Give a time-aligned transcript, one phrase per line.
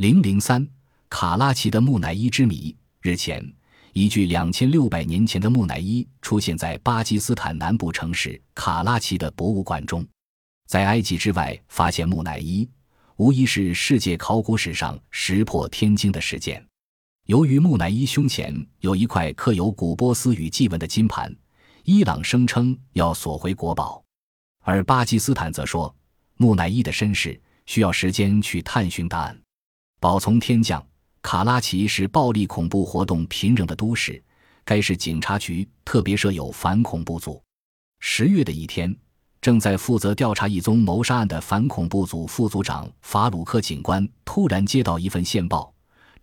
[0.00, 0.66] 零零三，
[1.10, 2.74] 卡拉奇的木乃伊之谜。
[3.02, 3.44] 日前，
[3.92, 10.02] 一具两千六百年前的木乃伊出现在巴基斯坦南部城市卡拉奇的博物馆中。
[10.66, 12.66] 在埃及之外发现木乃伊，
[13.18, 16.66] 无疑是世界考古史上石破天惊的事件。
[17.26, 21.30] 由于木乃伊胸前有一块刻有古波斯语祭文的金盘，
[21.84, 24.02] 伊朗声称要索回国宝，
[24.62, 25.94] 而巴基斯坦则说
[26.38, 29.38] 木乃伊的身世需要时间去探寻答案。
[30.00, 30.82] 宝从天降，
[31.20, 34.20] 卡拉奇是暴力恐怖活动频仍的都市，
[34.64, 37.42] 该市警察局特别设有反恐怖组。
[38.00, 38.96] 十月的一天。
[39.42, 45.72] 正在负责调查一宗谋杀案的反恐怖组副组长法鲁克警官突然接到一份线报，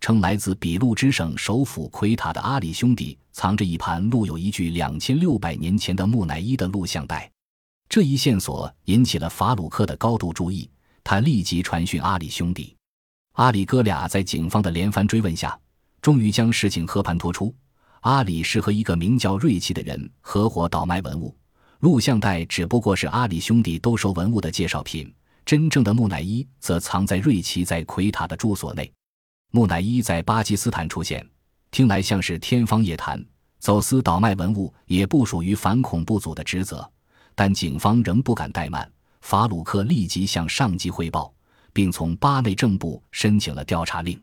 [0.00, 7.28] 称来自俾路支省首府奎塔的阿里兄弟藏着一盘录有一具两千六百年前的木乃伊的录像带。
[7.88, 10.70] 这一线索引起了法鲁克的高度注意，
[11.02, 12.76] 他立即传讯阿里兄弟。
[13.38, 15.56] 阿里哥俩在警方的连番追问下，
[16.02, 17.54] 终于将事情和盘托出：
[18.00, 21.32] 阿里是和一个名叫瑞奇的人合伙倒卖文物。
[21.78, 25.14] 录像带只不过是阿里兄弟兜售文物的介绍品，
[25.46, 28.92] 真正的木乃伊则藏在瑞奇在奎塔的住所内。
[29.52, 31.24] 木乃伊在巴基斯坦出现，
[31.70, 33.24] 听来像是天方夜谭。
[33.60, 36.90] 走私倒卖文物也不属于反恐怖组的职责，
[37.36, 38.90] 但警方仍不敢怠慢。
[39.20, 41.32] 法鲁克立即向上级汇报，
[41.72, 44.20] 并从巴内政部申请了调查令。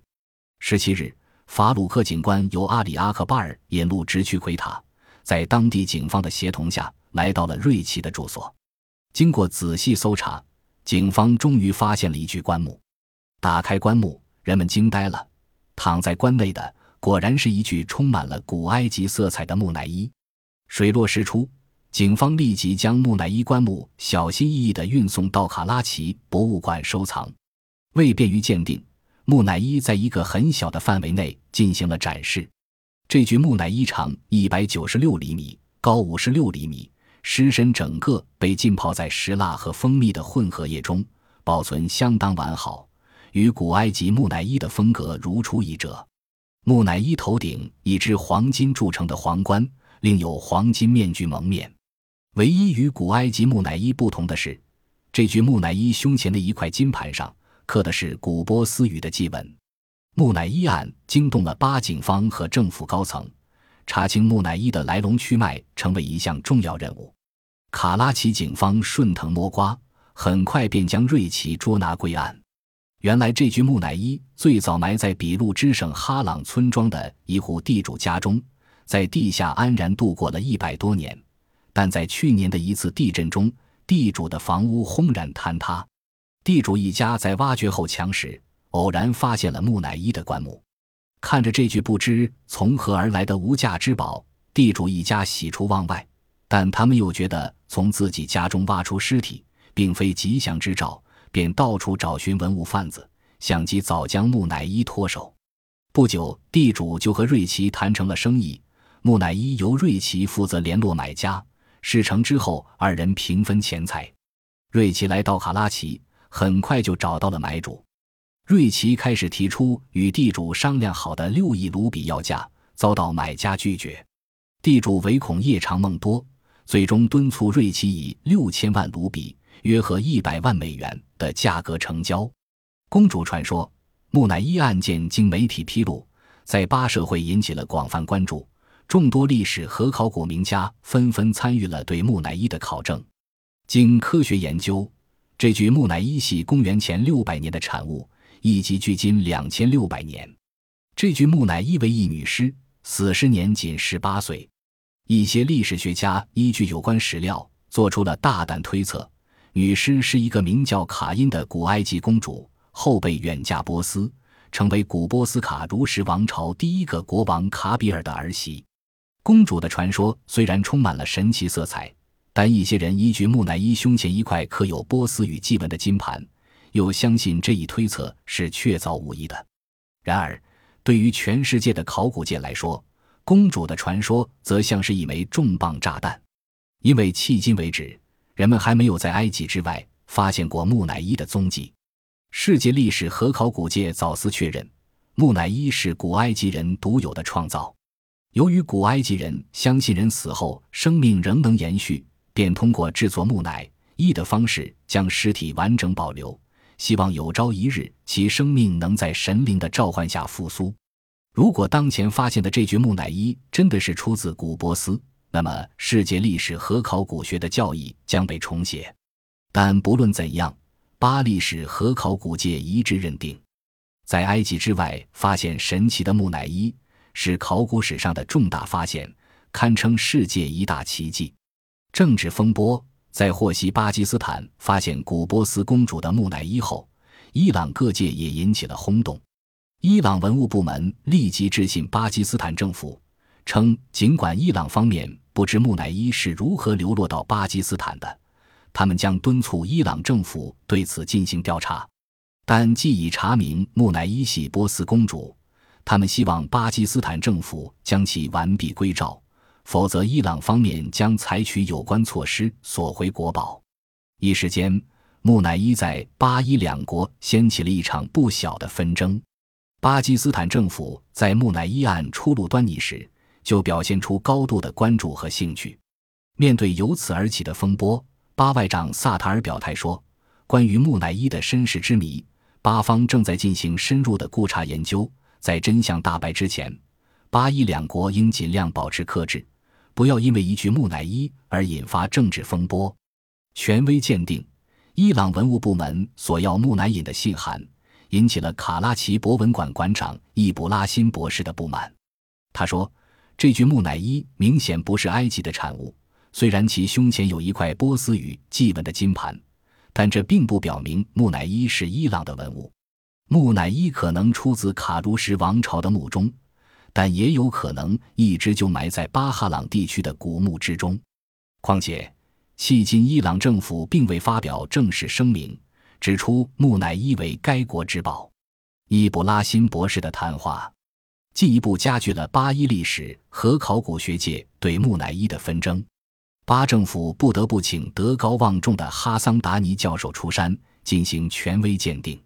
[0.60, 1.16] 十七日，
[1.48, 4.82] 法鲁克警官由阿里阿克巴尔引路直趋奎塔，
[5.24, 6.94] 在当地警方的协同下。
[7.16, 8.54] 来到了瑞奇的住所，
[9.14, 10.44] 经过仔细搜查，
[10.84, 12.78] 警方终于发现了一具棺木。
[13.40, 15.26] 打开棺木，人们惊呆了，
[15.78, 20.12] 躺在棺内的果然是一具充满了古埃及色彩的木乃伊。
[20.68, 21.50] 水落石出，
[21.96, 27.32] 警方立即将木乃伊棺木小心翼翼地运送到卡拉奇博物馆收藏。
[27.94, 28.84] 为便于鉴定，
[29.24, 32.46] 木乃伊在一个很小的范围内进行了展示。
[33.08, 36.92] 这具木乃伊长一百九十六厘米，高五十六厘米。
[37.24, 41.02] 尸身整个被浸泡在石蜡和蜂蜜的混合液中，
[41.46, 42.86] 保存相当完好，
[43.32, 46.06] 与古埃及木乃伊的风格如出一辙。
[46.66, 49.66] 木乃伊头顶一只黄金铸成的皇冠，
[50.02, 51.72] 另有黄金面具蒙面。
[52.36, 54.60] 唯一与古埃及木乃伊不同的是，
[55.14, 57.34] 这具木乃伊胸前的一块金盘上
[57.66, 59.56] 刻的是古波斯语的祭文。
[60.16, 63.26] 木乃伊案惊动了巴警方和政府高层，
[63.88, 67.14] 查清木乃伊的来龙去脉成为一项重要任务。
[67.72, 69.78] 卡拉奇警方顺藤摸瓜，
[70.12, 72.38] 很快便将瑞奇捉拿归案。
[73.00, 78.42] 原来，这具木乃伊最早埋在俾路支省哈朗村庄的一户地主家中，
[78.84, 81.18] 在地下安然度过了一百多年。
[81.76, 83.52] 但在去年的一次地震中，
[83.86, 85.86] 地主的房屋轰然坍塌。
[86.42, 90.64] 地主一家在挖掘后墙时，偶然发现了木乃伊的棺木。
[91.20, 96.08] 看着这具不知从何而来的无价之宝，地主一家喜出望外。
[96.48, 99.44] 但他们又觉得从自己家中挖出尸体，
[99.74, 103.06] 并非吉祥之兆，便到处找寻文物贩子，
[103.42, 105.36] 想及早将木乃伊脱手。
[105.92, 108.62] 不久，地主就和瑞奇谈成了生意，
[109.02, 111.46] 木乃伊由瑞奇负责联络买家。
[111.88, 114.12] 事成之后，二人平分钱财。
[114.72, 117.86] 瑞奇来到卡拉奇，很快就找到了买主。
[118.48, 124.04] 瑞奇开始提出与地主商量好的六亿卢比要价，遭到买家拒绝。
[124.64, 126.26] 地主唯恐夜长梦多。
[126.66, 132.28] 最终敦促瑞奇以六千万卢比（约合一百万美元）的价格成交。
[132.90, 133.72] 公主传说
[134.10, 136.04] 木乃伊案件经媒体披露，
[136.46, 138.48] 在巴社会引起了广泛关注，
[138.88, 143.04] 众多历史和考古名家纷纷参与了对木乃伊的考证。
[143.68, 144.90] 经科学研究，
[145.38, 148.08] 这具木乃伊系公元前六百年的产物，
[148.42, 150.32] 以及距今两千六百年。
[150.96, 152.54] 这具木乃伊为一女尸，
[152.84, 154.48] 死时年仅十八岁。
[155.08, 159.10] 一些历史学家依据有关史料，做出了大胆推测：
[159.54, 164.10] 女尸是一个名叫卡因的古埃及公主，后被远嫁波斯，
[164.52, 168.64] 成为古波斯卡如什王朝第一个国王卡比尔的儿媳。
[169.26, 171.92] 公主的传说虽然充满了神奇色彩，
[172.32, 176.24] 但一些人依据木乃伊胸前一块刻有波斯语祭文的金盘，
[176.74, 179.48] 又相信这一推测是确凿无疑的。
[180.04, 180.40] 然而，
[180.84, 182.86] 对于全世界的考古界来说，
[183.24, 186.22] 公主的传说则像是一枚重磅炸弹，
[186.84, 188.00] 因为迄今为止，
[188.36, 191.74] 人们还没有在埃及之外发现过木乃伊的踪迹。
[192.30, 194.70] 世界历史和考古界早思确认，
[195.16, 197.76] 木乃伊是古埃及人独有的创造。
[198.36, 203.66] 由于古埃及人相信人死后生命仍能延续，便通过制作木乃
[203.96, 206.38] 伊的方式将尸体完整保留，
[206.78, 210.76] 希望有朝一日其生命能在神灵的召唤下复苏。
[211.34, 218.94] 如果当前发现的这具木乃伊真的是出自古波斯，那么世界历史和考古学的教义将被重写。
[219.54, 220.54] 但不论怎样，
[221.00, 223.40] 巴历史和考古界一致认定，
[224.06, 226.76] 在埃及之外发现神奇的木乃伊
[227.16, 229.12] 是考古史上的重大发现，
[229.52, 231.34] 堪称世界一大奇迹。
[231.92, 232.86] 政治风波。
[233.12, 236.86] 在获悉巴基斯坦发现古波斯公主的木乃伊后，
[237.32, 239.18] 伊朗各界也引起了轰动。
[239.80, 243.02] 伊朗文物部门立即致信巴基斯坦政府，
[243.46, 248.20] 称尽管伊朗方面不知木乃伊是如何流落到巴基斯坦的，
[248.74, 251.88] 他们将敦促伊朗政府对此进行调查。
[252.46, 255.34] 但既已查明木乃伊系波斯公主，
[255.86, 259.22] 他们希望巴基斯坦政府将其完璧归赵。
[259.64, 263.60] 否则，伊朗方面将采取有关措施索回国宝。
[264.20, 264.80] 一时间，
[265.22, 269.20] 木乃伊在巴伊两国掀起了一场不小的纷争。
[269.82, 273.10] 巴基斯坦政府在木乃伊案初露端倪时，
[273.44, 275.80] 就表现出高度的关注和兴趣。
[276.38, 278.04] 面对由此而起的风波，
[278.36, 280.04] 巴外长萨塔尔表态说
[280.46, 282.24] ：“关于木乃伊的身世之谜，
[282.62, 285.12] 巴方正在进行深入的估查研究，
[285.46, 286.76] 在真相大白之前，
[287.30, 289.46] 巴伊两国应尽量保持克制。”
[289.94, 292.94] 不要因为一具木乃伊而引发政治风波。
[293.54, 294.44] 权威鉴定，
[294.96, 297.64] 伊朗文物部门索要木乃伊的信函
[298.10, 301.94] 引起了卡拉奇博文馆馆长易卜拉欣博士的不满。
[302.52, 302.92] 他说
[303.38, 305.96] ：“这具木乃伊明显不是埃及的产物，
[306.34, 309.40] 虽然其胸前有一块波斯语祭文的金盘，
[309.94, 312.70] 但这并不表明木乃伊是伊朗的文物。
[313.28, 316.32] 木乃伊可能出自卡如什王朝的墓中。”
[316.98, 320.98] 但也有可能一直就埋在巴哈朗地区的古墓之中。
[321.60, 322.10] 况且，
[322.58, 325.60] 迄今伊朗政府并未发表正式声明，
[326.00, 328.32] 指出木乃伊为该国之宝。
[328.88, 330.72] 伊布拉辛博士的谈话，
[331.34, 335.84] 进一步加剧了巴伊历史和考古学界对木乃伊的纷争。
[336.46, 342.18] 巴政府不得不请德高望重的哈桑达尼教授出山进行权威鉴定。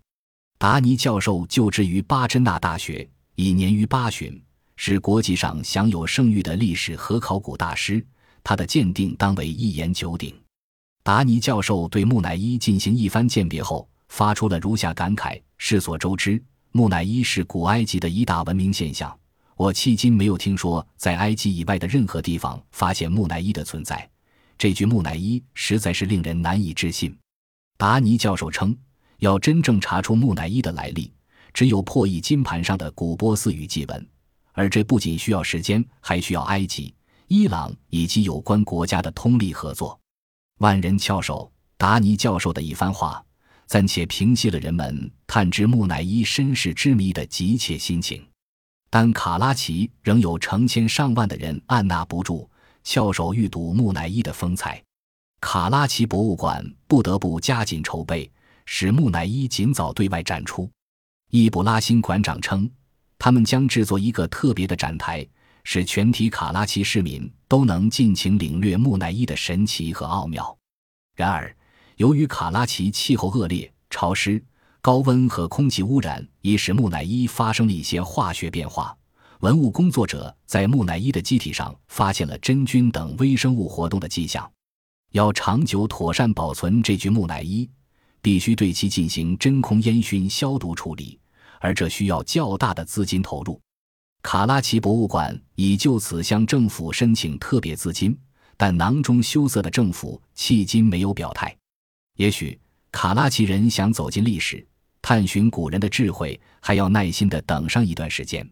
[0.59, 4.37] 达尼教授就职于巴真纳大学，已年逾八旬。
[4.75, 8.05] 是国际上享有盛誉的历史和考古大师，
[8.43, 10.35] 他的鉴定当为一言九鼎。
[11.01, 19.17] 达尼教授对木乃伊进行一番鉴别后，发出了如下感慨：世所周知，木乃伊是古埃及的一大文明现象。
[19.55, 24.09] 我迄今没有听说在埃及以外的任何地方发现木乃伊的存在。
[24.57, 27.17] 这具木乃伊实在是令人难以置信。
[27.77, 28.75] 达尼教授称，
[29.19, 31.13] 要真正查出木乃伊的来历，
[31.53, 34.07] 只有破译金盘上的古波斯语祭文。
[34.53, 36.93] 而这不仅需要时间，还需要埃及、
[37.27, 39.97] 伊朗以及有关国家的通力合作。
[40.59, 43.23] 万人翘首，达尼教授的一番话，
[43.67, 48.25] 暂且平息了人们探知木乃伊身世之谜的急切心情。
[48.89, 52.49] 但卡拉奇仍有成千上万的人按捺不住，
[52.83, 54.83] 翘首欲睹木乃伊的风采。
[55.39, 58.29] 卡拉奇博物馆不得不加紧筹备，
[58.71, 60.69] 使木乃伊尽早对外展出。
[61.31, 62.69] 伊布拉辛馆长称。
[63.17, 65.27] 他们将制作一个特别的展台，
[65.63, 70.55] 使全体卡拉奇市民都能尽情领略木乃伊的神奇和奥妙。
[71.15, 71.53] 然而，
[71.97, 74.41] 由于卡拉奇气候恶劣、潮湿、
[74.81, 78.95] 高温和空气污染，已使木乃伊发生了一些化学变化。
[79.39, 84.49] 文物工作者在木乃伊的机体上发现了真菌等微生物活动的迹象。
[85.11, 87.67] 要长久妥善保存这具木乃伊，
[88.21, 91.19] 必须对其进行真空烟熏消毒处理。
[91.59, 93.59] 而这需要较大的资金投入，
[94.21, 98.17] 卡拉奇博物馆已就此向政府申请特别资金，
[98.55, 101.53] 但囊中羞涩的政府迄今没有表态。
[102.15, 102.57] 也许
[102.91, 104.65] 卡拉奇人想走进历史，
[105.01, 108.49] 探寻古人的智慧，还要耐心的等上一段时间。